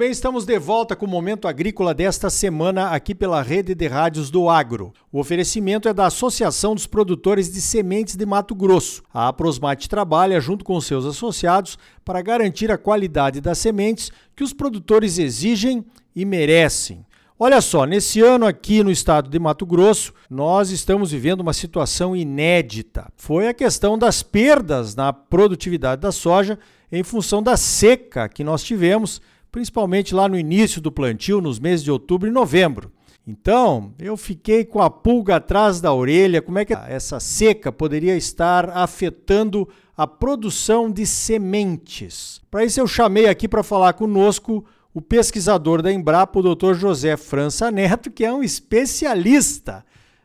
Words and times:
bem, 0.00 0.10
estamos 0.10 0.46
de 0.46 0.58
volta 0.58 0.96
com 0.96 1.04
o 1.04 1.08
Momento 1.10 1.46
Agrícola 1.46 1.92
desta 1.92 2.30
semana 2.30 2.86
aqui 2.86 3.14
pela 3.14 3.42
Rede 3.42 3.74
de 3.74 3.86
Rádios 3.86 4.30
do 4.30 4.48
Agro. 4.48 4.94
O 5.12 5.20
oferecimento 5.20 5.86
é 5.90 5.92
da 5.92 6.06
Associação 6.06 6.74
dos 6.74 6.86
Produtores 6.86 7.52
de 7.52 7.60
Sementes 7.60 8.16
de 8.16 8.24
Mato 8.24 8.54
Grosso. 8.54 9.02
A 9.12 9.28
Aprosmate 9.28 9.90
trabalha 9.90 10.40
junto 10.40 10.64
com 10.64 10.80
seus 10.80 11.04
associados 11.04 11.78
para 12.02 12.22
garantir 12.22 12.70
a 12.70 12.78
qualidade 12.78 13.42
das 13.42 13.58
sementes 13.58 14.10
que 14.34 14.42
os 14.42 14.54
produtores 14.54 15.18
exigem 15.18 15.84
e 16.16 16.24
merecem. 16.24 17.04
Olha 17.38 17.60
só, 17.60 17.84
nesse 17.84 18.22
ano 18.22 18.46
aqui 18.46 18.82
no 18.82 18.90
estado 18.90 19.28
de 19.28 19.38
Mato 19.38 19.66
Grosso, 19.66 20.14
nós 20.30 20.70
estamos 20.70 21.10
vivendo 21.10 21.42
uma 21.42 21.52
situação 21.52 22.16
inédita. 22.16 23.12
Foi 23.16 23.48
a 23.48 23.54
questão 23.54 23.98
das 23.98 24.22
perdas 24.22 24.94
na 24.94 25.12
produtividade 25.12 26.00
da 26.00 26.10
soja 26.10 26.58
em 26.90 27.02
função 27.02 27.42
da 27.42 27.56
seca 27.56 28.30
que 28.30 28.42
nós 28.42 28.62
tivemos, 28.62 29.20
principalmente 29.50 30.14
lá 30.14 30.28
no 30.28 30.38
início 30.38 30.80
do 30.80 30.92
plantio, 30.92 31.40
nos 31.40 31.58
meses 31.58 31.84
de 31.84 31.90
outubro 31.90 32.28
e 32.28 32.32
novembro. 32.32 32.92
Então, 33.26 33.92
eu 33.98 34.16
fiquei 34.16 34.64
com 34.64 34.80
a 34.80 34.90
pulga 34.90 35.36
atrás 35.36 35.80
da 35.80 35.92
orelha, 35.92 36.42
como 36.42 36.58
é 36.58 36.64
que 36.64 36.72
essa 36.72 37.20
seca 37.20 37.70
poderia 37.70 38.16
estar 38.16 38.70
afetando 38.70 39.68
a 39.96 40.06
produção 40.06 40.90
de 40.90 41.06
sementes. 41.06 42.40
Para 42.50 42.64
isso 42.64 42.80
eu 42.80 42.86
chamei 42.86 43.28
aqui 43.28 43.46
para 43.46 43.62
falar 43.62 43.92
conosco 43.92 44.64
o 44.92 45.00
pesquisador 45.00 45.82
da 45.82 45.92
Embrapa, 45.92 46.40
o 46.40 46.54
Dr. 46.54 46.74
José 46.74 47.16
França 47.16 47.70
Neto, 47.70 48.10
que 48.10 48.24
é 48.24 48.32
um 48.32 48.42
especialista 48.42 49.84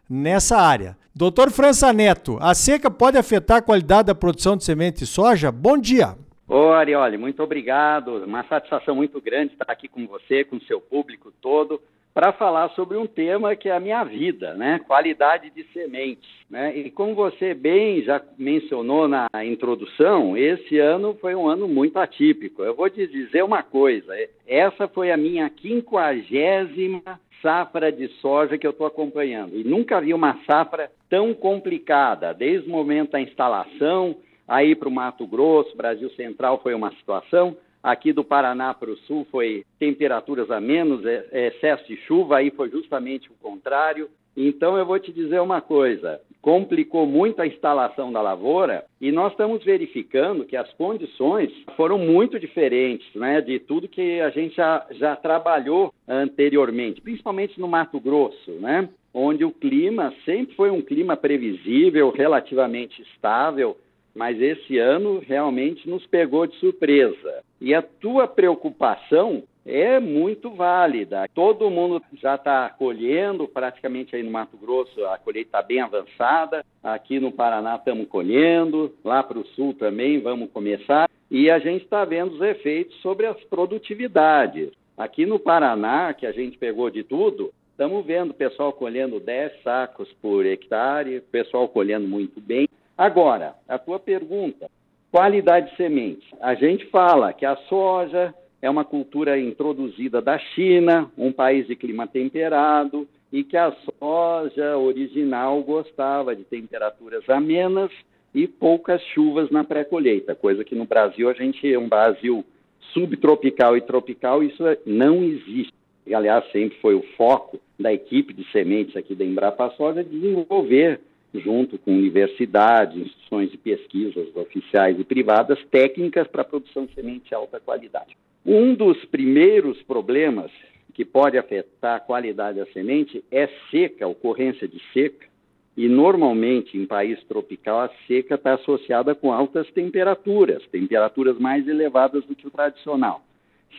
nessa 0.09 0.57
área. 0.57 0.97
Doutor 1.13 1.51
França 1.51 1.91
Neto, 1.93 2.37
a 2.41 2.55
seca 2.55 2.89
pode 2.89 3.17
afetar 3.17 3.57
a 3.57 3.61
qualidade 3.61 4.07
da 4.07 4.15
produção 4.15 4.57
de 4.57 4.63
semente 4.63 4.99
de 4.99 5.05
soja? 5.05 5.51
Bom 5.51 5.77
dia. 5.77 6.17
Ô, 6.47 6.69
Arioli, 6.69 7.17
muito 7.17 7.41
obrigado. 7.41 8.23
Uma 8.23 8.43
satisfação 8.43 8.95
muito 8.95 9.19
grande 9.19 9.53
estar 9.53 9.71
aqui 9.71 9.87
com 9.87 10.05
você, 10.05 10.43
com 10.43 10.57
o 10.57 10.63
seu 10.63 10.79
público 10.79 11.31
todo 11.41 11.81
para 12.15 12.31
falar 12.31 12.69
sobre 12.69 12.95
um 12.95 13.05
tema 13.05 13.57
que 13.57 13.67
é 13.67 13.75
a 13.75 13.79
minha 13.79 14.01
vida, 14.05 14.53
né? 14.53 14.79
Qualidade 14.87 15.49
de 15.49 15.65
sementes. 15.73 16.29
Né? 16.49 16.77
E 16.77 16.89
como 16.89 17.13
você 17.13 17.53
bem 17.53 18.01
já 18.03 18.21
mencionou 18.37 19.05
na 19.05 19.27
introdução, 19.43 20.37
esse 20.37 20.79
ano 20.79 21.17
foi 21.19 21.35
um 21.35 21.45
ano 21.45 21.67
muito 21.67 21.97
atípico. 21.97 22.63
Eu 22.63 22.73
vou 22.73 22.89
te 22.89 23.05
dizer 23.05 23.43
uma 23.43 23.63
coisa: 23.63 24.13
essa 24.47 24.87
foi 24.87 25.11
a 25.11 25.17
minha 25.17 25.49
quinquagésima 25.49 27.19
safra 27.41 27.91
de 27.91 28.07
soja 28.21 28.57
que 28.57 28.65
eu 28.65 28.71
estou 28.71 28.87
acompanhando. 28.87 29.57
E 29.57 29.63
nunca 29.65 29.99
vi 29.99 30.13
uma 30.13 30.39
safra 30.45 30.89
tão 31.09 31.33
complicada, 31.33 32.33
desde 32.33 32.67
o 32.69 32.71
momento 32.71 33.11
da 33.11 33.19
instalação, 33.19 34.15
aí 34.47 34.75
para 34.75 34.89
o 34.89 34.91
Mato 34.91 35.25
Grosso, 35.25 35.75
Brasil 35.75 36.09
Central 36.11 36.59
foi 36.61 36.73
uma 36.73 36.91
situação, 36.91 37.57
Aqui 37.85 38.11
do 38.11 38.23
Paraná 38.23 38.73
para 38.73 38.89
o 38.89 38.97
sul 38.97 39.27
foi 39.29 39.63
temperaturas 39.77 40.49
a 40.49 40.59
menos, 40.59 41.05
é, 41.05 41.23
é, 41.31 41.47
excesso 41.49 41.85
de 41.85 41.95
chuva, 41.97 42.37
aí 42.37 42.49
foi 42.49 42.67
justamente 42.71 43.29
o 43.29 43.35
contrário. 43.35 44.09
Então 44.35 44.75
eu 44.75 44.87
vou 44.87 44.97
te 44.97 45.13
dizer 45.13 45.39
uma 45.39 45.61
coisa: 45.61 46.19
complicou 46.41 47.05
muito 47.05 47.43
a 47.43 47.45
instalação 47.45 48.11
da 48.11 48.23
lavoura 48.23 48.83
e 48.99 49.11
nós 49.11 49.33
estamos 49.33 49.63
verificando 49.63 50.45
que 50.45 50.57
as 50.57 50.73
condições 50.73 51.51
foram 51.77 51.99
muito 51.99 52.39
diferentes 52.39 53.07
né, 53.13 53.39
de 53.39 53.59
tudo 53.59 53.87
que 53.87 54.19
a 54.19 54.31
gente 54.31 54.55
já, 54.55 54.83
já 54.89 55.15
trabalhou 55.15 55.93
anteriormente, 56.07 57.01
principalmente 57.01 57.59
no 57.59 57.67
Mato 57.67 57.99
Grosso, 57.99 58.51
né, 58.53 58.89
onde 59.13 59.45
o 59.45 59.51
clima 59.51 60.11
sempre 60.25 60.55
foi 60.55 60.71
um 60.71 60.81
clima 60.81 61.15
previsível, 61.15 62.09
relativamente 62.09 62.99
estável 63.03 63.77
mas 64.15 64.41
esse 64.41 64.77
ano 64.79 65.19
realmente 65.19 65.87
nos 65.89 66.05
pegou 66.07 66.47
de 66.47 66.55
surpresa. 66.55 67.43
E 67.59 67.73
a 67.73 67.81
tua 67.81 68.27
preocupação 68.27 69.43
é 69.65 69.99
muito 69.99 70.51
válida. 70.51 71.27
Todo 71.33 71.69
mundo 71.71 72.01
já 72.21 72.35
está 72.35 72.69
colhendo, 72.69 73.47
praticamente 73.47 74.15
aí 74.15 74.23
no 74.23 74.31
Mato 74.31 74.55
Grosso 74.55 75.03
a 75.05 75.17
colheita 75.17 75.49
está 75.49 75.61
bem 75.61 75.81
avançada. 75.81 76.63
Aqui 76.83 77.19
no 77.19 77.31
Paraná 77.31 77.75
estamos 77.75 78.07
colhendo, 78.07 78.93
lá 79.03 79.23
para 79.23 79.39
o 79.39 79.45
sul 79.47 79.73
também 79.73 80.21
vamos 80.21 80.51
começar. 80.51 81.09
E 81.29 81.49
a 81.49 81.57
gente 81.57 81.83
está 81.83 82.05
vendo 82.05 82.35
os 82.35 82.41
efeitos 82.41 82.95
sobre 83.01 83.25
as 83.25 83.43
produtividades. 83.45 84.69
Aqui 84.95 85.25
no 85.25 85.39
Paraná, 85.39 86.13
que 86.13 86.25
a 86.25 86.31
gente 86.31 86.57
pegou 86.57 86.89
de 86.89 87.03
tudo, 87.03 87.51
estamos 87.71 88.05
vendo 88.05 88.29
o 88.29 88.35
pessoal 88.35 88.71
colhendo 88.71 89.19
10 89.19 89.63
sacos 89.63 90.07
por 90.21 90.45
hectare, 90.45 91.17
o 91.17 91.21
pessoal 91.23 91.67
colhendo 91.67 92.07
muito 92.07 92.39
bem. 92.39 92.69
Agora, 92.97 93.55
a 93.67 93.77
tua 93.77 93.99
pergunta, 93.99 94.69
qualidade 95.11 95.71
de 95.71 95.75
semente. 95.75 96.25
A 96.39 96.55
gente 96.55 96.85
fala 96.85 97.33
que 97.33 97.45
a 97.45 97.55
soja 97.67 98.33
é 98.61 98.69
uma 98.69 98.85
cultura 98.85 99.39
introduzida 99.39 100.21
da 100.21 100.37
China, 100.37 101.11
um 101.17 101.31
país 101.31 101.67
de 101.67 101.75
clima 101.75 102.07
temperado, 102.07 103.07
e 103.31 103.43
que 103.43 103.57
a 103.57 103.75
soja 103.99 104.77
original 104.77 105.61
gostava 105.61 106.35
de 106.35 106.43
temperaturas 106.45 107.29
amenas 107.29 107.91
e 108.33 108.47
poucas 108.47 109.01
chuvas 109.13 109.49
na 109.49 109.63
pré-colheita, 109.63 110.33
coisa 110.33 110.63
que 110.63 110.75
no 110.75 110.85
Brasil 110.85 111.29
a 111.29 111.33
gente 111.33 111.71
é 111.71 111.77
um 111.77 111.89
Brasil 111.89 112.45
subtropical 112.93 113.75
e 113.75 113.81
tropical, 113.81 114.41
isso 114.41 114.63
não 114.85 115.21
existe. 115.21 115.73
E, 116.07 116.13
aliás, 116.13 116.49
sempre 116.51 116.77
foi 116.79 116.95
o 116.95 117.03
foco 117.17 117.59
da 117.77 117.91
equipe 117.91 118.33
de 118.33 118.49
sementes 118.51 118.95
aqui 118.95 119.15
da 119.15 119.25
Embrapa 119.25 119.69
Soja 119.71 120.03
desenvolver 120.03 121.01
junto 121.39 121.77
com 121.77 121.91
universidades, 121.91 122.97
instituições 122.97 123.51
de 123.51 123.57
pesquisas 123.57 124.35
oficiais 124.35 124.99
e 124.99 125.03
privadas, 125.03 125.63
técnicas 125.71 126.27
para 126.27 126.41
a 126.41 126.45
produção 126.45 126.85
de 126.85 126.93
semente 126.93 127.29
de 127.29 127.35
alta 127.35 127.59
qualidade. 127.59 128.17
Um 128.45 128.75
dos 128.75 129.03
primeiros 129.05 129.81
problemas 129.83 130.51
que 130.93 131.03
pode 131.03 131.37
afetar 131.37 131.97
a 131.97 131.99
qualidade 131.99 132.59
da 132.59 132.65
semente 132.67 133.23
é 133.29 133.49
seca, 133.69 134.07
ocorrência 134.07 134.67
de 134.67 134.81
seca. 134.93 135.27
E 135.75 135.89
normalmente 135.89 136.77
em 136.77 136.85
país 136.85 137.21
tropical 137.25 137.81
a 137.81 137.91
seca 138.07 138.35
está 138.35 138.53
associada 138.53 139.13
com 139.13 139.33
altas 139.33 139.69
temperaturas, 139.71 140.65
temperaturas 140.67 141.37
mais 141.37 141.67
elevadas 141.67 142.23
do 142.25 142.33
que 142.33 142.47
o 142.47 142.51
tradicional. 142.51 143.25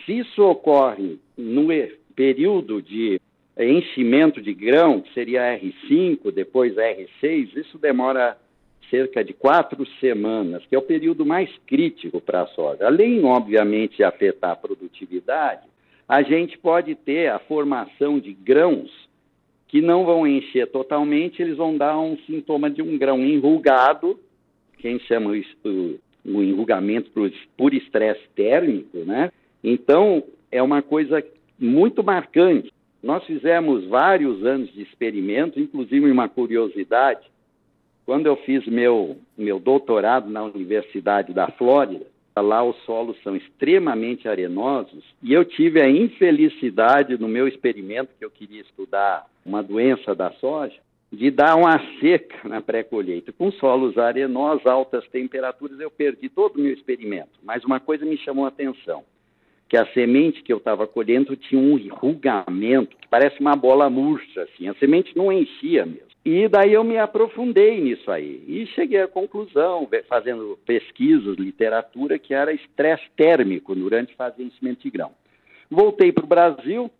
Se 0.04 0.18
isso 0.18 0.42
ocorre 0.42 1.18
no 1.38 1.68
período 2.14 2.82
de 2.82 3.18
enchimento 3.58 4.40
de 4.40 4.52
grão, 4.52 5.00
que 5.00 5.12
seria 5.14 5.58
R5, 5.58 6.30
depois 6.32 6.74
R6, 6.74 7.56
isso 7.56 7.78
demora 7.78 8.36
cerca 8.90 9.24
de 9.24 9.32
quatro 9.32 9.86
semanas, 9.98 10.64
que 10.66 10.74
é 10.74 10.78
o 10.78 10.82
período 10.82 11.24
mais 11.24 11.50
crítico 11.66 12.20
para 12.20 12.42
a 12.42 12.46
soja. 12.48 12.86
Além, 12.86 13.24
obviamente, 13.24 13.96
de 13.96 14.04
afetar 14.04 14.52
a 14.52 14.56
produtividade, 14.56 15.66
a 16.08 16.22
gente 16.22 16.56
pode 16.58 16.94
ter 16.94 17.28
a 17.28 17.38
formação 17.38 18.20
de 18.20 18.32
grãos 18.32 18.90
que 19.68 19.80
não 19.80 20.04
vão 20.04 20.26
encher 20.26 20.68
totalmente, 20.68 21.42
eles 21.42 21.56
vão 21.56 21.76
dar 21.76 21.98
um 21.98 22.16
sintoma 22.18 22.70
de 22.70 22.80
um 22.80 22.96
grão 22.96 23.18
enrugado, 23.24 24.18
que 24.78 24.86
a 24.86 24.90
gente 24.92 25.04
chama 25.06 25.36
isso, 25.36 25.56
o 26.24 26.42
enrugamento 26.42 27.10
por, 27.10 27.32
por 27.56 27.74
estresse 27.74 28.22
térmico, 28.36 28.98
né? 28.98 29.32
Então, 29.64 30.22
é 30.52 30.62
uma 30.62 30.82
coisa 30.82 31.24
muito 31.58 32.04
marcante. 32.04 32.72
Nós 33.06 33.22
fizemos 33.22 33.86
vários 33.86 34.44
anos 34.44 34.68
de 34.72 34.82
experimento, 34.82 35.60
inclusive 35.60 36.10
uma 36.10 36.28
curiosidade. 36.28 37.24
Quando 38.04 38.26
eu 38.26 38.34
fiz 38.38 38.66
meu, 38.66 39.16
meu 39.38 39.60
doutorado 39.60 40.28
na 40.28 40.42
Universidade 40.42 41.32
da 41.32 41.46
Flórida, 41.52 42.04
lá 42.36 42.64
os 42.64 42.76
solos 42.84 43.16
são 43.22 43.36
extremamente 43.36 44.28
arenosos 44.28 45.04
e 45.22 45.32
eu 45.32 45.44
tive 45.44 45.80
a 45.80 45.88
infelicidade 45.88 47.16
no 47.16 47.28
meu 47.28 47.46
experimento 47.46 48.10
que 48.18 48.24
eu 48.24 48.30
queria 48.30 48.60
estudar 48.60 49.24
uma 49.44 49.62
doença 49.62 50.12
da 50.12 50.32
soja 50.32 50.74
de 51.12 51.30
dar 51.30 51.54
uma 51.54 51.78
seca 52.00 52.48
na 52.48 52.60
pré-colheita. 52.60 53.32
Com 53.32 53.52
solos 53.52 53.96
arenosos, 53.96 54.66
altas 54.66 55.06
temperaturas, 55.10 55.78
eu 55.78 55.92
perdi 55.92 56.28
todo 56.28 56.56
o 56.56 56.60
meu 56.60 56.72
experimento. 56.72 57.38
Mas 57.44 57.62
uma 57.62 57.78
coisa 57.78 58.04
me 58.04 58.18
chamou 58.18 58.46
a 58.46 58.48
atenção 58.48 59.04
que 59.68 59.76
a 59.76 59.86
semente 59.92 60.42
que 60.42 60.52
eu 60.52 60.58
estava 60.58 60.86
colhendo 60.86 61.36
tinha 61.36 61.60
um 61.60 61.78
enrugamento 61.78 62.96
que 62.96 63.08
parece 63.08 63.40
uma 63.40 63.56
bola 63.56 63.90
murcha, 63.90 64.42
assim. 64.42 64.68
A 64.68 64.74
semente 64.74 65.16
não 65.16 65.32
enchia 65.32 65.84
mesmo. 65.84 66.06
E 66.24 66.48
daí 66.48 66.72
eu 66.72 66.82
me 66.82 66.98
aprofundei 66.98 67.80
nisso 67.80 68.10
aí 68.10 68.42
e 68.48 68.66
cheguei 68.74 69.00
à 69.00 69.06
conclusão, 69.06 69.88
fazendo 70.08 70.58
pesquisas, 70.66 71.36
literatura, 71.36 72.18
que 72.18 72.34
era 72.34 72.52
estresse 72.52 73.04
térmico 73.16 73.74
durante 73.76 74.14
fazer 74.14 74.42
enchimento 74.42 74.82
de 74.82 74.90
grão. 74.90 75.12
Voltei 75.70 76.12
para 76.12 76.24
o 76.24 76.28
Brasil 76.28 76.90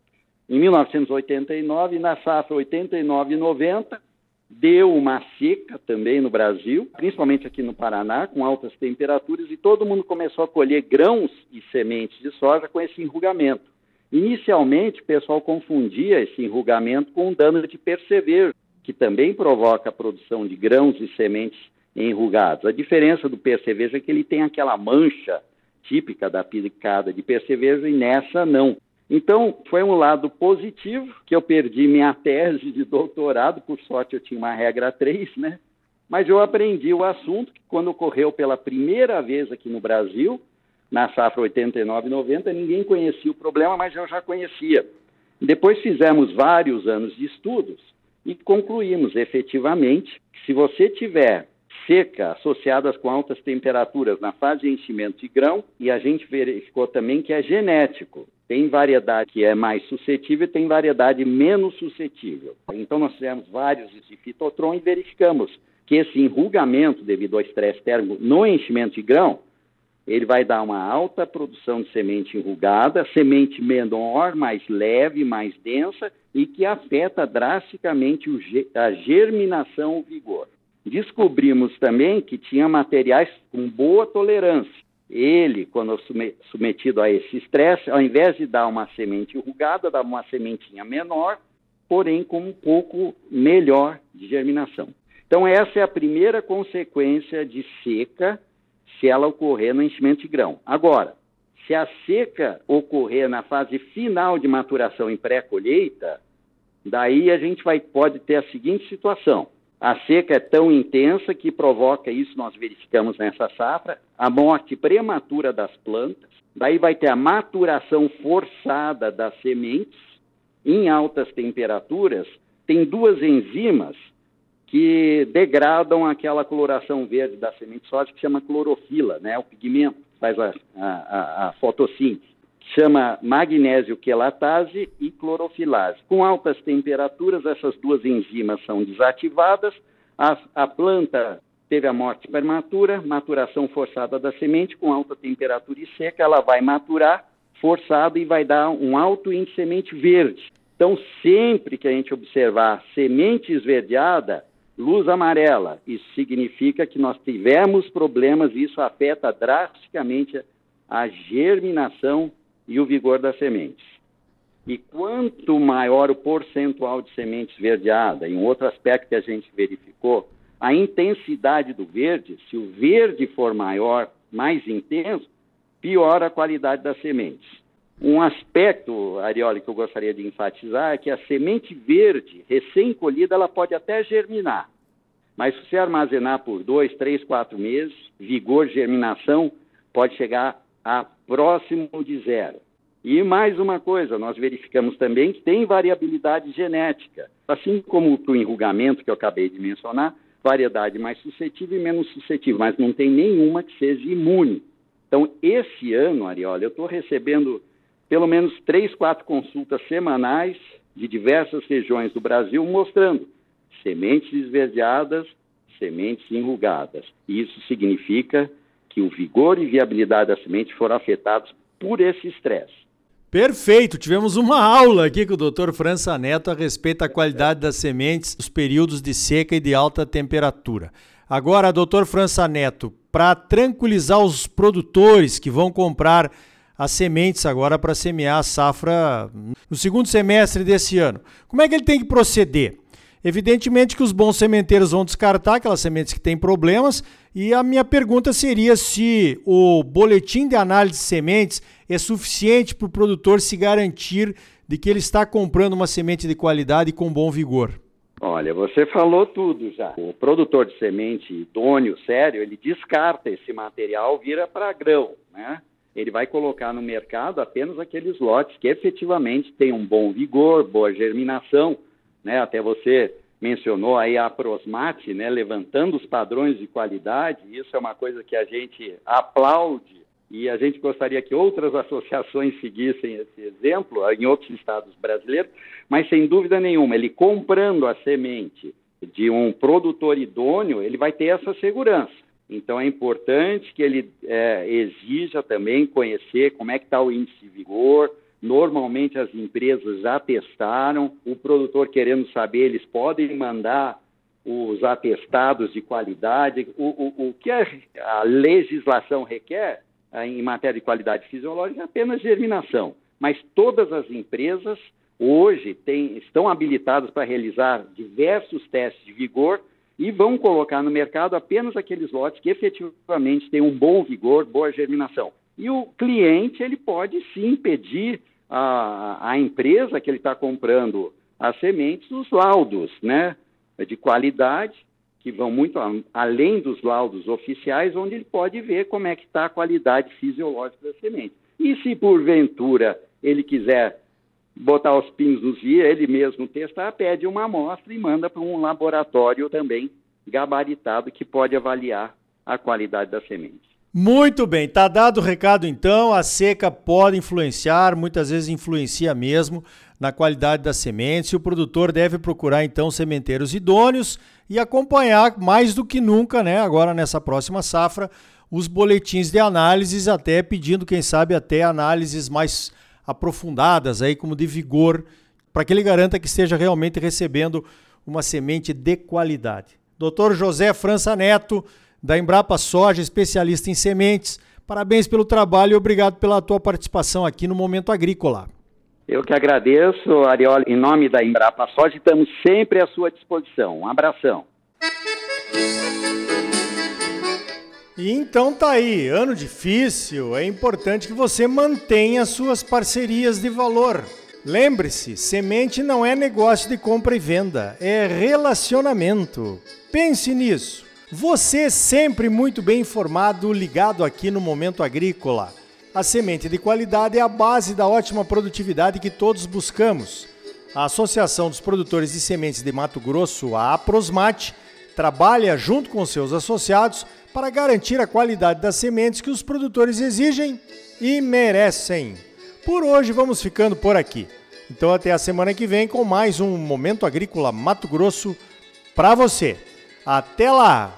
em 0.48 0.60
1989, 0.60 1.98
na 1.98 2.16
safra 2.19 2.54
89 2.54 3.34
e 3.34 3.36
90, 3.36 4.00
Deu 4.48 4.94
uma 4.94 5.22
seca 5.38 5.78
também 5.78 6.20
no 6.20 6.31
Brasil, 6.31 6.88
principalmente 6.96 7.46
aqui 7.46 7.62
no 7.62 7.75
Paraná, 7.75 8.26
com 8.26 8.44
altas 8.44 8.72
temperaturas, 8.76 9.50
e 9.50 9.56
todo 9.56 9.84
mundo 9.84 10.04
começou 10.04 10.44
a 10.44 10.48
colher 10.48 10.82
grãos 10.82 11.31
e 11.52 11.60
sementes 11.72 12.19
de 12.20 12.31
soja 12.32 12.69
com 12.69 12.81
esse 12.81 13.02
enrugamento. 13.02 13.64
Inicialmente, 14.10 15.00
o 15.00 15.04
pessoal 15.04 15.40
confundia 15.40 16.20
esse 16.20 16.43
enrugamento 16.43 17.12
com 17.12 17.28
o 17.28 17.34
dano 17.34 17.66
de 17.66 17.76
percevejo, 17.76 18.54
que 18.84 18.93
também 18.93 19.34
provoca 19.34 19.88
a 19.88 19.93
produção 19.93 20.46
de 20.46 20.54
grãos 20.54 20.94
e 21.00 21.08
sementes 21.16 21.58
enrugados. 21.94 22.64
A 22.64 22.72
diferença 22.72 23.28
do 23.28 23.37
percevejo 23.37 23.96
é 23.96 24.00
que 24.00 24.10
ele 24.10 24.22
tem 24.22 24.43
aquela 24.43 24.76
mancha 24.76 25.43
típica 25.82 26.31
da 26.31 26.44
picada 26.44 27.12
de 27.12 27.22
percevejo 27.22 27.87
e 27.87 27.93
nessa 27.93 28.46
não. 28.46 28.76
Então, 29.08 29.58
foi 29.70 29.82
um 29.82 29.94
lado 29.94 30.29
positivo, 30.29 31.14
que 31.25 31.35
eu 31.35 31.41
perdi 31.41 31.87
minha 31.87 32.12
tese 32.12 32.73
de 32.73 32.85
doutorado, 32.85 33.61
por 33.61 33.79
sorte 33.81 34.14
eu 34.14 34.20
tinha 34.20 34.38
uma 34.38 34.53
regra 34.53 34.91
3, 34.91 35.37
né? 35.37 35.58
Mas 36.08 36.29
eu 36.29 36.41
aprendi 36.41 36.93
o 36.93 37.05
assunto 37.05 37.53
que 37.53 37.61
quando 37.69 37.88
ocorreu 37.88 38.32
pela 38.32 38.56
primeira 38.56 39.20
vez 39.20 39.50
aqui 39.50 39.69
no 39.69 39.81
Brasil, 39.81 40.41
na 40.91 41.08
safra 41.12 41.43
89-90, 41.43 42.53
ninguém 42.53 42.85
conhecia 42.85 43.31
o 43.31 43.35
problema, 43.35 43.76
mas 43.76 43.94
eu 43.94 44.06
já 44.06 44.20
conhecia. 44.20 44.87
Depois 45.41 45.79
fizemos 45.81 46.32
vários 46.32 46.87
anos 46.87 47.14
de 47.17 47.26
estudos 47.26 47.81
e 48.25 48.35
concluímos 48.35 49.14
efetivamente 49.14 50.20
que 50.32 50.47
se 50.47 50.53
você 50.53 50.88
tiver 50.88 51.49
seca 51.87 52.32
associadas 52.32 52.97
com 52.97 53.08
altas 53.08 53.41
temperaturas 53.43 54.19
na 54.20 54.32
fase 54.32 54.62
de 54.62 54.70
enchimento 54.70 55.20
de 55.20 55.29
grão, 55.29 55.62
e 55.79 55.91
a 55.91 55.99
gente 55.99 56.26
verificou 56.26 56.87
também 56.87 57.23
que 57.23 57.32
é 57.32 57.43
genético. 57.43 58.26
Tem 58.48 58.69
variedade 58.69 59.32
que 59.32 59.44
é 59.44 59.54
mais 59.54 59.82
suscetível 59.88 60.46
e 60.46 60.50
tem 60.50 60.69
variedade 60.69 61.25
menos 61.25 61.75
suscetível. 61.76 62.56
Então, 62.72 62.98
nós 62.98 63.12
fizemos 63.14 63.48
vários 63.48 63.90
de 63.90 64.16
fitotron 64.16 64.75
e 64.75 64.78
verificamos 64.78 65.50
que 65.84 65.96
esse 65.96 66.19
enrugamento 66.19 67.02
devido 67.02 67.34
ao 67.34 67.40
estresse 67.40 67.81
térmico 67.82 68.16
no 68.20 68.46
enchimento 68.46 68.94
de 68.94 69.02
grão, 69.02 69.40
ele 70.06 70.25
vai 70.25 70.44
dar 70.44 70.62
uma 70.62 70.81
alta 70.81 71.26
produção 71.26 71.82
de 71.82 71.90
semente 71.90 72.37
enrugada, 72.37 73.04
semente 73.12 73.60
menor, 73.60 74.37
mais 74.37 74.62
leve, 74.69 75.25
mais 75.25 75.52
densa 75.64 76.12
e 76.32 76.46
que 76.46 76.64
afeta 76.64 77.26
drasticamente 77.26 78.31
a 78.75 78.93
germinação 78.93 79.98
o 79.98 80.02
vigor. 80.02 80.46
Descobrimos 80.84 81.76
também 81.81 82.20
que 82.20 82.38
tinha 82.38 82.69
materiais 82.69 83.28
com 83.50 83.69
boa 83.69 84.06
tolerância 84.06 84.85
ele, 85.08 85.67
quando 85.67 86.00
submetido 86.50 87.00
a 87.00 87.11
esse 87.11 87.37
estresse, 87.37 87.91
ao 87.91 88.00
invés 88.00 88.37
de 88.37 88.47
dar 88.47 88.67
uma 88.67 88.88
semente 88.97 89.37
enrugada, 89.37 89.91
dá 89.91 90.00
uma 90.03 90.25
sementinha 90.25 90.85
menor, 90.85 91.38
porém 91.88 92.25
com 92.25 92.41
um 92.41 92.53
pouco 92.53 93.14
melhor 93.31 94.00
de 94.14 94.26
germinação. 94.26 94.88
Então, 95.26 95.47
essa 95.47 95.79
é 95.79 95.82
a 95.82 95.88
primeira 95.88 96.43
consequência 96.43 97.44
de 97.44 97.64
seca, 97.82 98.41
se 98.99 99.08
ela 99.08 99.26
ocorrer 99.26 99.75
no 99.75 99.82
enchimento 99.82 100.23
de 100.23 100.29
grão. 100.29 100.58
Agora, 100.64 101.14
se 101.67 101.75
a 101.75 101.87
seca 102.06 102.61
ocorrer 102.67 103.29
na 103.29 103.43
fase 103.43 103.79
final 103.79 104.38
de 104.38 104.47
maturação 104.47 105.11
em 105.11 105.17
pré-colheita, 105.17 106.20
daí 106.85 107.31
a 107.31 107.38
gente 107.38 107.62
vai, 107.64 107.81
pode 107.81 108.20
ter 108.20 108.37
a 108.37 108.50
seguinte 108.50 108.88
situação. 108.88 109.49
A 109.81 109.99
seca 110.06 110.34
é 110.34 110.40
tão 110.40 110.73
intensa 110.73 111.34
que 111.34 111.52
provoca 111.52 112.11
isso, 112.11 112.37
nós 112.37 112.55
verificamos 112.56 113.19
nessa 113.19 113.49
safra, 113.56 113.99
a 114.17 114.31
morte 114.31 114.75
prematura 114.75 115.52
das 115.52 115.70
plantas. 115.78 116.31
Daí 116.55 116.78
vai 116.78 116.94
ter 116.94 117.11
a 117.11 117.17
maturação 117.17 118.08
forçada 118.23 119.12
das 119.12 119.38
sementes 119.43 119.99
em 120.64 120.88
altas 120.88 121.31
temperaturas. 121.32 122.26
Tem 122.67 122.84
duas 122.84 123.23
enzimas 123.23 123.94
que 124.67 125.28
degradam 125.32 126.06
aquela 126.06 126.44
coloração 126.44 127.06
verde 127.06 127.37
da 127.37 127.52
semente 127.52 127.87
soja 127.88 128.12
que 128.12 128.20
chama 128.20 128.40
clorofila, 128.40 129.19
né? 129.20 129.38
O 129.38 129.44
pigmento 129.44 129.99
faz 130.19 130.37
a, 130.38 130.55
a, 130.76 131.49
a 131.49 131.52
fotossíntese 131.61 132.35
chama 132.74 133.18
magnésio 133.22 133.96
quelatase 133.96 134.88
e 135.00 135.10
clorofilase. 135.10 135.98
Com 136.08 136.24
altas 136.24 136.60
temperaturas, 136.62 137.44
essas 137.46 137.76
duas 137.76 138.04
enzimas 138.04 138.64
são 138.64 138.82
desativadas, 138.82 139.74
a, 140.18 140.36
a 140.54 140.66
planta 140.66 141.40
teve 141.68 141.86
a 141.86 141.92
morte 141.92 142.28
prematura, 142.28 143.02
maturação 143.02 143.68
forçada 143.68 144.18
da 144.18 144.32
semente, 144.32 144.76
com 144.76 144.92
alta 144.92 145.16
temperatura 145.16 145.80
e 145.80 145.86
seca, 145.96 146.22
ela 146.22 146.40
vai 146.40 146.60
maturar 146.60 147.24
forçada 147.60 148.18
e 148.18 148.24
vai 148.24 148.44
dar 148.44 148.70
um 148.70 148.96
alto 148.96 149.32
índice 149.32 149.50
de 149.50 149.56
semente 149.56 149.94
verde. 149.94 150.52
Então, 150.74 150.98
sempre 151.22 151.78
que 151.78 151.88
a 151.88 151.90
gente 151.90 152.12
observar 152.12 152.84
semente 152.94 153.52
esverdeada, 153.52 154.44
luz 154.76 155.08
amarela, 155.08 155.80
isso 155.86 156.04
significa 156.14 156.86
que 156.86 156.98
nós 156.98 157.16
tivemos 157.24 157.88
problemas 157.88 158.52
e 158.54 158.64
isso 158.64 158.80
afeta 158.80 159.32
drasticamente 159.32 160.38
a 160.88 161.08
germinação 161.08 162.30
e 162.66 162.80
o 162.80 162.86
vigor 162.86 163.18
das 163.18 163.38
sementes. 163.38 163.84
E 164.66 164.78
quanto 164.78 165.58
maior 165.60 166.10
o 166.10 166.14
percentual 166.14 167.00
de 167.00 167.12
sementes 167.14 167.56
verdeada, 167.56 168.28
em 168.28 168.36
outro 168.36 168.66
aspecto 168.66 169.08
que 169.08 169.14
a 169.14 169.20
gente 169.20 169.48
verificou, 169.56 170.28
a 170.60 170.74
intensidade 170.74 171.72
do 171.72 171.84
verde, 171.84 172.38
se 172.50 172.56
o 172.56 172.70
verde 172.70 173.26
for 173.28 173.54
maior, 173.54 174.10
mais 174.32 174.66
intenso, 174.66 175.28
pior 175.80 176.22
a 176.22 176.30
qualidade 176.30 176.82
das 176.82 177.00
sementes. 177.00 177.48
Um 178.00 178.20
aspecto, 178.20 179.19
Arioli, 179.20 179.60
que 179.60 179.69
eu 179.69 179.74
gostaria 179.74 180.12
de 180.12 180.26
enfatizar 180.26 180.92
é 180.92 180.98
que 180.98 181.10
a 181.10 181.19
semente 181.26 181.74
verde, 181.74 182.44
recém-colhida, 182.48 183.34
ela 183.34 183.48
pode 183.48 183.74
até 183.74 184.02
germinar. 184.02 184.69
Mas 185.36 185.54
se 185.54 185.66
você 185.66 185.78
armazenar 185.78 186.40
por 186.40 186.62
dois, 186.62 186.94
três, 186.96 187.22
quatro 187.24 187.58
meses, 187.58 187.94
vigor, 188.19 188.69
germinação, 188.69 189.52
pode 189.92 190.16
chegar 190.16 190.60
a 190.84 191.06
próximo 191.26 191.88
de 192.05 192.19
zero. 192.20 192.56
E 193.05 193.23
mais 193.23 193.58
uma 193.58 193.78
coisa, 193.78 194.19
nós 194.19 194.37
verificamos 194.37 194.96
também 194.96 195.32
que 195.32 195.40
tem 195.40 195.64
variabilidade 195.64 196.50
genética. 196.52 197.31
Assim 197.46 197.81
como 197.81 198.20
o 198.26 198.37
enrugamento 198.37 199.05
que 199.05 199.11
eu 199.11 199.14
acabei 199.14 199.49
de 199.49 199.61
mencionar, 199.61 200.14
variedade 200.43 200.99
mais 200.99 201.19
suscetível 201.19 201.78
e 201.78 201.82
menos 201.82 202.08
suscetível, 202.12 202.58
mas 202.58 202.76
não 202.78 202.93
tem 202.93 203.11
nenhuma 203.11 203.62
que 203.62 203.76
seja 203.78 204.02
imune. 204.08 204.62
Então, 205.06 205.31
esse 205.43 205.94
ano, 205.94 206.26
Ariola, 206.26 206.62
eu 206.62 206.69
estou 206.69 206.87
recebendo 206.87 207.62
pelo 208.08 208.26
menos 208.26 208.52
três, 208.64 208.94
quatro 208.94 209.25
consultas 209.25 209.81
semanais 209.88 210.56
de 210.94 211.08
diversas 211.08 211.64
regiões 211.67 212.12
do 212.12 212.20
Brasil 212.20 212.64
mostrando 212.64 213.29
sementes 213.82 214.32
esverdeadas, 214.32 215.26
sementes 215.79 216.29
enrugadas. 216.31 217.05
Isso 217.29 217.61
significa 217.62 218.50
que 218.96 219.02
o 219.02 219.10
vigor 219.10 219.58
e 219.58 219.66
viabilidade 219.66 220.28
da 220.28 220.43
semente 220.43 220.75
foram 220.75 220.96
afetados 220.96 221.54
por 221.78 222.00
esse 222.00 222.28
estresse. 222.28 222.72
Perfeito, 223.31 223.98
tivemos 223.98 224.38
uma 224.38 224.58
aula 224.58 225.04
aqui 225.04 225.26
com 225.26 225.34
o 225.34 225.37
Dr. 225.37 225.70
França 225.75 226.16
Neto 226.16 226.50
a 226.50 226.54
respeito 226.54 227.00
da 227.00 227.08
qualidade 227.08 227.60
das 227.60 227.76
sementes 227.76 228.34
nos 228.34 228.48
períodos 228.48 229.03
de 229.03 229.12
seca 229.12 229.55
e 229.55 229.60
de 229.60 229.74
alta 229.74 230.06
temperatura. 230.06 230.91
Agora, 231.29 231.72
Dr. 231.72 232.06
França 232.06 232.48
Neto, 232.48 232.91
para 233.12 233.34
tranquilizar 233.34 234.19
os 234.19 234.46
produtores 234.46 235.38
que 235.38 235.50
vão 235.50 235.70
comprar 235.70 236.32
as 236.79 236.91
sementes 236.91 237.44
agora 237.44 237.79
para 237.79 237.94
semear 237.94 238.38
a 238.38 238.43
safra 238.43 239.31
no 239.69 239.76
segundo 239.76 240.08
semestre 240.08 240.65
desse 240.65 240.98
ano, 240.98 241.20
como 241.46 241.60
é 241.60 241.69
que 241.69 241.74
ele 241.74 241.84
tem 241.84 241.98
que 241.98 242.06
proceder? 242.06 242.79
Evidentemente 243.28 243.96
que 243.96 244.04
os 244.04 244.12
bons 244.12 244.36
sementeiros 244.36 244.92
vão 244.92 245.04
descartar 245.04 245.56
aquelas 245.56 245.80
sementes 245.80 246.14
que 246.14 246.20
têm 246.20 246.38
problemas, 246.38 247.02
e 247.34 247.52
a 247.52 247.60
minha 247.60 247.84
pergunta 247.84 248.32
seria 248.32 248.76
se 248.76 249.42
o 249.44 249.82
boletim 249.82 250.46
de 250.46 250.54
análise 250.54 250.92
de 250.92 251.00
sementes 251.00 251.60
é 251.90 251.98
suficiente 251.98 252.72
para 252.72 252.86
o 252.86 252.88
produtor 252.88 253.40
se 253.40 253.56
garantir 253.56 254.32
de 254.68 254.78
que 254.78 254.88
ele 254.88 255.00
está 255.00 255.26
comprando 255.26 255.72
uma 255.72 255.88
semente 255.88 256.28
de 256.28 256.36
qualidade 256.36 256.90
e 256.90 256.92
com 256.92 257.12
bom 257.12 257.28
vigor. 257.28 257.72
Olha, 258.20 258.54
você 258.54 258.86
falou 258.86 259.26
tudo 259.26 259.72
já. 259.72 259.92
O 259.98 260.12
produtor 260.12 260.64
de 260.64 260.78
semente 260.78 261.34
idôneo, 261.34 261.98
sério, 262.06 262.40
ele 262.40 262.56
descarta 262.56 263.28
esse 263.28 263.52
material, 263.52 264.20
vira 264.20 264.46
para 264.46 264.72
grão, 264.72 265.10
né? 265.34 265.60
Ele 265.96 266.12
vai 266.12 266.28
colocar 266.28 266.72
no 266.72 266.80
mercado 266.80 267.40
apenas 267.40 267.76
aqueles 267.80 268.20
lotes 268.20 268.56
que 268.58 268.68
efetivamente 268.68 269.52
têm 269.58 269.72
um 269.72 269.84
bom 269.84 270.12
vigor, 270.12 270.62
boa 270.62 270.94
germinação, 270.94 271.76
né? 272.26 272.40
Até 272.40 272.60
você 272.60 273.14
mencionou 273.40 273.96
aí 273.96 274.18
a 274.18 274.28
Prosmate, 274.28 275.14
né? 275.14 275.30
Levantando 275.30 275.96
os 275.96 276.04
padrões 276.04 276.58
de 276.58 276.66
qualidade. 276.66 277.38
Isso 277.52 277.74
é 277.74 277.78
uma 277.78 277.94
coisa 277.94 278.24
que 278.24 278.34
a 278.34 278.44
gente 278.44 278.96
aplaude 279.06 280.02
e 280.28 280.48
a 280.48 280.56
gente 280.56 280.80
gostaria 280.80 281.22
que 281.22 281.36
outras 281.36 281.72
associações 281.76 282.60
seguissem 282.60 283.14
esse 283.14 283.40
exemplo 283.40 284.10
em 284.12 284.26
outros 284.26 284.50
estados 284.50 284.92
brasileiros, 284.96 285.52
mas 285.88 286.08
sem 286.08 286.26
dúvida 286.26 286.58
nenhuma, 286.58 286.96
ele 286.96 287.08
comprando 287.08 287.86
a 287.86 287.94
semente 288.02 288.74
de 289.14 289.30
um 289.30 289.52
produtor 289.52 290.18
idôneo, 290.18 290.82
ele 290.82 290.96
vai 290.96 291.12
ter 291.12 291.26
essa 291.26 291.54
segurança. 291.54 292.26
Então 292.50 292.80
é 292.80 292.86
importante 292.86 293.72
que 293.72 293.82
ele 293.82 294.10
é, 294.24 294.68
exija 294.68 295.44
também 295.44 295.86
conhecer 295.86 296.52
como 296.52 296.72
é 296.72 296.78
que 296.78 296.86
está 296.86 297.00
o 297.00 297.12
índice 297.12 297.38
de 297.40 297.48
vigor, 297.48 298.10
Normalmente 298.46 299.19
as 299.19 299.32
empresas 299.34 300.00
já 300.00 300.20
testaram, 300.20 301.12
o 301.24 301.34
produtor 301.34 301.88
querendo 301.88 302.31
saber, 302.31 302.67
eles 302.67 302.84
podem 302.86 303.36
mandar 303.36 304.00
os 304.44 304.82
atestados 304.84 305.72
de 305.72 305.82
qualidade. 305.82 306.69
O, 306.79 306.84
o, 306.84 307.29
o 307.29 307.34
que 307.34 307.50
a, 307.50 307.67
a 307.98 308.22
legislação 308.22 309.24
requer 309.24 309.82
eh, 310.12 310.26
em 310.26 310.41
matéria 310.43 310.74
de 310.74 310.81
qualidade 310.81 311.26
fisiológica 311.29 311.81
é 311.81 311.84
apenas 311.84 312.22
germinação. 312.22 312.94
Mas 313.19 313.36
todas 313.55 313.93
as 313.93 314.08
empresas 314.08 314.79
hoje 315.19 315.74
têm, 315.74 316.17
estão 316.19 316.48
habilitadas 316.48 317.10
para 317.10 317.24
realizar 317.24 317.84
diversos 317.94 318.67
testes 318.69 319.05
de 319.05 319.12
vigor 319.12 319.60
e 319.98 320.12
vão 320.12 320.38
colocar 320.38 320.82
no 320.82 320.91
mercado 320.91 321.34
apenas 321.34 321.76
aqueles 321.76 322.12
lotes 322.12 322.41
que 322.41 322.50
efetivamente 322.50 323.50
têm 323.50 323.60
um 323.60 323.76
bom 323.76 324.05
vigor, 324.05 324.44
boa 324.44 324.70
germinação. 324.70 325.32
E 325.58 325.70
o 325.70 325.86
cliente 325.98 326.62
ele 326.62 326.76
pode 326.76 327.20
sim 327.32 327.56
pedir 327.56 328.20
a, 328.48 329.31
a 329.31 329.38
empresa 329.38 330.00
que 330.00 330.10
ele 330.10 330.19
está 330.19 330.34
comprando 330.34 331.12
as 331.38 331.58
sementes 331.60 332.10
os 332.10 332.31
laudos 332.31 332.91
né, 333.03 333.36
de 333.86 333.96
qualidade, 333.96 334.74
que 335.20 335.32
vão 335.32 335.50
muito 335.50 335.79
além 336.15 336.60
dos 336.60 336.81
laudos 336.82 337.26
oficiais, 337.29 337.96
onde 337.96 338.15
ele 338.15 338.24
pode 338.24 338.60
ver 338.60 338.88
como 338.88 339.06
é 339.06 339.17
que 339.17 339.24
está 339.24 339.46
a 339.46 339.50
qualidade 339.50 340.15
fisiológica 340.15 340.86
da 340.86 340.94
semente. 341.00 341.34
E 341.58 341.74
se 341.82 341.96
porventura 341.96 342.98
ele 343.22 343.43
quiser 343.43 344.00
botar 344.55 344.96
os 344.96 345.10
pins 345.10 345.43
nos 345.43 345.62
i, 345.62 345.81
ele 345.81 346.06
mesmo 346.06 346.46
testar, 346.46 346.93
pede 346.93 347.26
uma 347.26 347.44
amostra 347.44 347.93
e 347.93 347.98
manda 347.98 348.31
para 348.31 348.41
um 348.41 348.60
laboratório 348.60 349.50
também 349.50 349.91
gabaritado 350.26 351.10
que 351.10 351.24
pode 351.24 351.55
avaliar 351.55 352.17
a 352.44 352.56
qualidade 352.56 353.10
da 353.10 353.20
semente. 353.22 353.66
Muito 353.98 354.46
bem, 354.46 354.69
tá 354.69 354.88
dado 354.88 355.20
o 355.20 355.22
recado 355.22 355.67
então. 355.67 356.12
A 356.12 356.22
seca 356.22 356.70
pode 356.70 357.17
influenciar, 357.17 357.96
muitas 357.96 358.29
vezes 358.29 358.50
influencia 358.50 359.15
mesmo 359.15 359.65
na 359.98 360.12
qualidade 360.12 360.62
das 360.62 360.76
sementes. 360.76 361.31
E 361.31 361.36
o 361.36 361.41
produtor 361.41 361.91
deve 361.91 362.19
procurar 362.19 362.62
então 362.62 362.91
sementeiros 362.91 363.55
idôneos 363.55 364.19
e 364.50 364.58
acompanhar 364.58 365.38
mais 365.38 365.72
do 365.72 365.82
que 365.82 365.98
nunca, 365.98 366.43
né? 366.43 366.60
Agora 366.60 366.93
nessa 366.93 367.19
próxima 367.22 367.62
safra, 367.62 368.10
os 368.50 368.67
boletins 368.67 369.31
de 369.31 369.38
análises, 369.38 370.08
até 370.08 370.43
pedindo, 370.43 370.84
quem 370.84 371.00
sabe, 371.00 371.34
até 371.34 371.62
análises 371.62 372.29
mais 372.29 372.72
aprofundadas 373.06 374.03
aí, 374.03 374.15
como 374.15 374.36
de 374.36 374.46
vigor, 374.46 375.06
para 375.55 375.65
que 375.65 375.72
ele 375.72 375.82
garanta 375.82 376.19
que 376.19 376.26
esteja 376.26 376.55
realmente 376.55 377.00
recebendo 377.00 377.65
uma 378.06 378.22
semente 378.22 378.74
de 378.74 378.94
qualidade. 378.94 379.79
Doutor 379.98 380.34
José 380.34 380.74
França 380.74 381.17
Neto, 381.17 381.65
da 382.03 382.19
Embrapa 382.19 382.58
Soja, 382.58 383.03
especialista 383.03 383.70
em 383.70 383.74
sementes. 383.74 384.38
Parabéns 384.67 385.06
pelo 385.06 385.24
trabalho 385.24 385.72
e 385.72 385.76
obrigado 385.76 386.17
pela 386.17 386.43
tua 386.43 386.58
participação 386.58 387.24
aqui 387.24 387.46
no 387.46 387.55
Momento 387.55 387.93
Agrícola. 387.93 388.48
Eu 389.08 389.22
que 389.22 389.32
agradeço, 389.32 390.24
Ariola, 390.26 390.65
em 390.67 390.76
nome 390.76 391.08
da 391.08 391.22
Embrapa 391.22 391.69
Soja, 391.69 391.96
estamos 391.96 392.29
sempre 392.46 392.82
à 392.82 392.86
sua 392.88 393.10
disposição. 393.10 393.81
Um 393.81 393.88
abração. 393.88 394.44
E 397.98 398.10
então 398.10 398.53
tá 398.53 398.72
aí, 398.72 399.08
ano 399.08 399.34
difícil, 399.34 400.36
é 400.36 400.44
importante 400.44 401.06
que 401.06 401.15
você 401.15 401.46
mantenha 401.46 402.26
suas 402.26 402.62
parcerias 402.62 403.41
de 403.41 403.48
valor. 403.48 404.05
Lembre-se, 404.44 405.17
semente 405.17 405.82
não 405.82 406.05
é 406.05 406.15
negócio 406.15 406.69
de 406.69 406.76
compra 406.76 407.17
e 407.17 407.19
venda, 407.19 407.76
é 407.81 408.06
relacionamento. 408.06 409.58
Pense 409.91 410.34
nisso. 410.34 410.85
Você 411.13 411.70
sempre 411.70 412.29
muito 412.29 412.60
bem 412.60 412.81
informado, 412.81 413.53
ligado 413.53 414.03
aqui 414.03 414.29
no 414.29 414.41
Momento 414.41 414.82
Agrícola. 414.82 415.55
A 415.94 416.03
semente 416.03 416.48
de 416.48 416.58
qualidade 416.58 417.17
é 417.17 417.20
a 417.20 417.29
base 417.29 417.77
da 417.77 417.86
ótima 417.86 418.25
produtividade 418.25 418.98
que 418.98 419.08
todos 419.08 419.46
buscamos. 419.46 420.27
A 420.75 420.86
Associação 420.86 421.48
dos 421.48 421.60
Produtores 421.60 422.13
de 422.13 422.19
Sementes 422.19 422.60
de 422.60 422.72
Mato 422.72 422.98
Grosso, 422.98 423.55
a 423.55 423.72
Aprosmate, 423.72 424.53
trabalha 424.96 425.56
junto 425.56 425.91
com 425.91 426.05
seus 426.05 426.32
associados 426.32 427.06
para 427.32 427.51
garantir 427.51 428.01
a 428.01 428.06
qualidade 428.08 428.60
das 428.60 428.75
sementes 428.75 429.20
que 429.20 429.31
os 429.31 429.43
produtores 429.43 430.01
exigem 430.01 430.60
e 431.01 431.20
merecem. 431.20 432.17
Por 432.65 432.82
hoje 432.82 433.13
vamos 433.13 433.41
ficando 433.41 433.77
por 433.77 433.94
aqui. 433.94 434.27
Então 434.69 434.93
até 434.93 435.13
a 435.13 435.19
semana 435.19 435.55
que 435.55 435.69
vem 435.69 435.86
com 435.86 436.03
mais 436.03 436.41
um 436.41 436.56
Momento 436.56 437.06
Agrícola 437.06 437.53
Mato 437.53 437.86
Grosso 437.86 438.36
para 438.93 439.15
você. 439.15 439.56
Até 440.06 440.53
lá! 440.53 440.93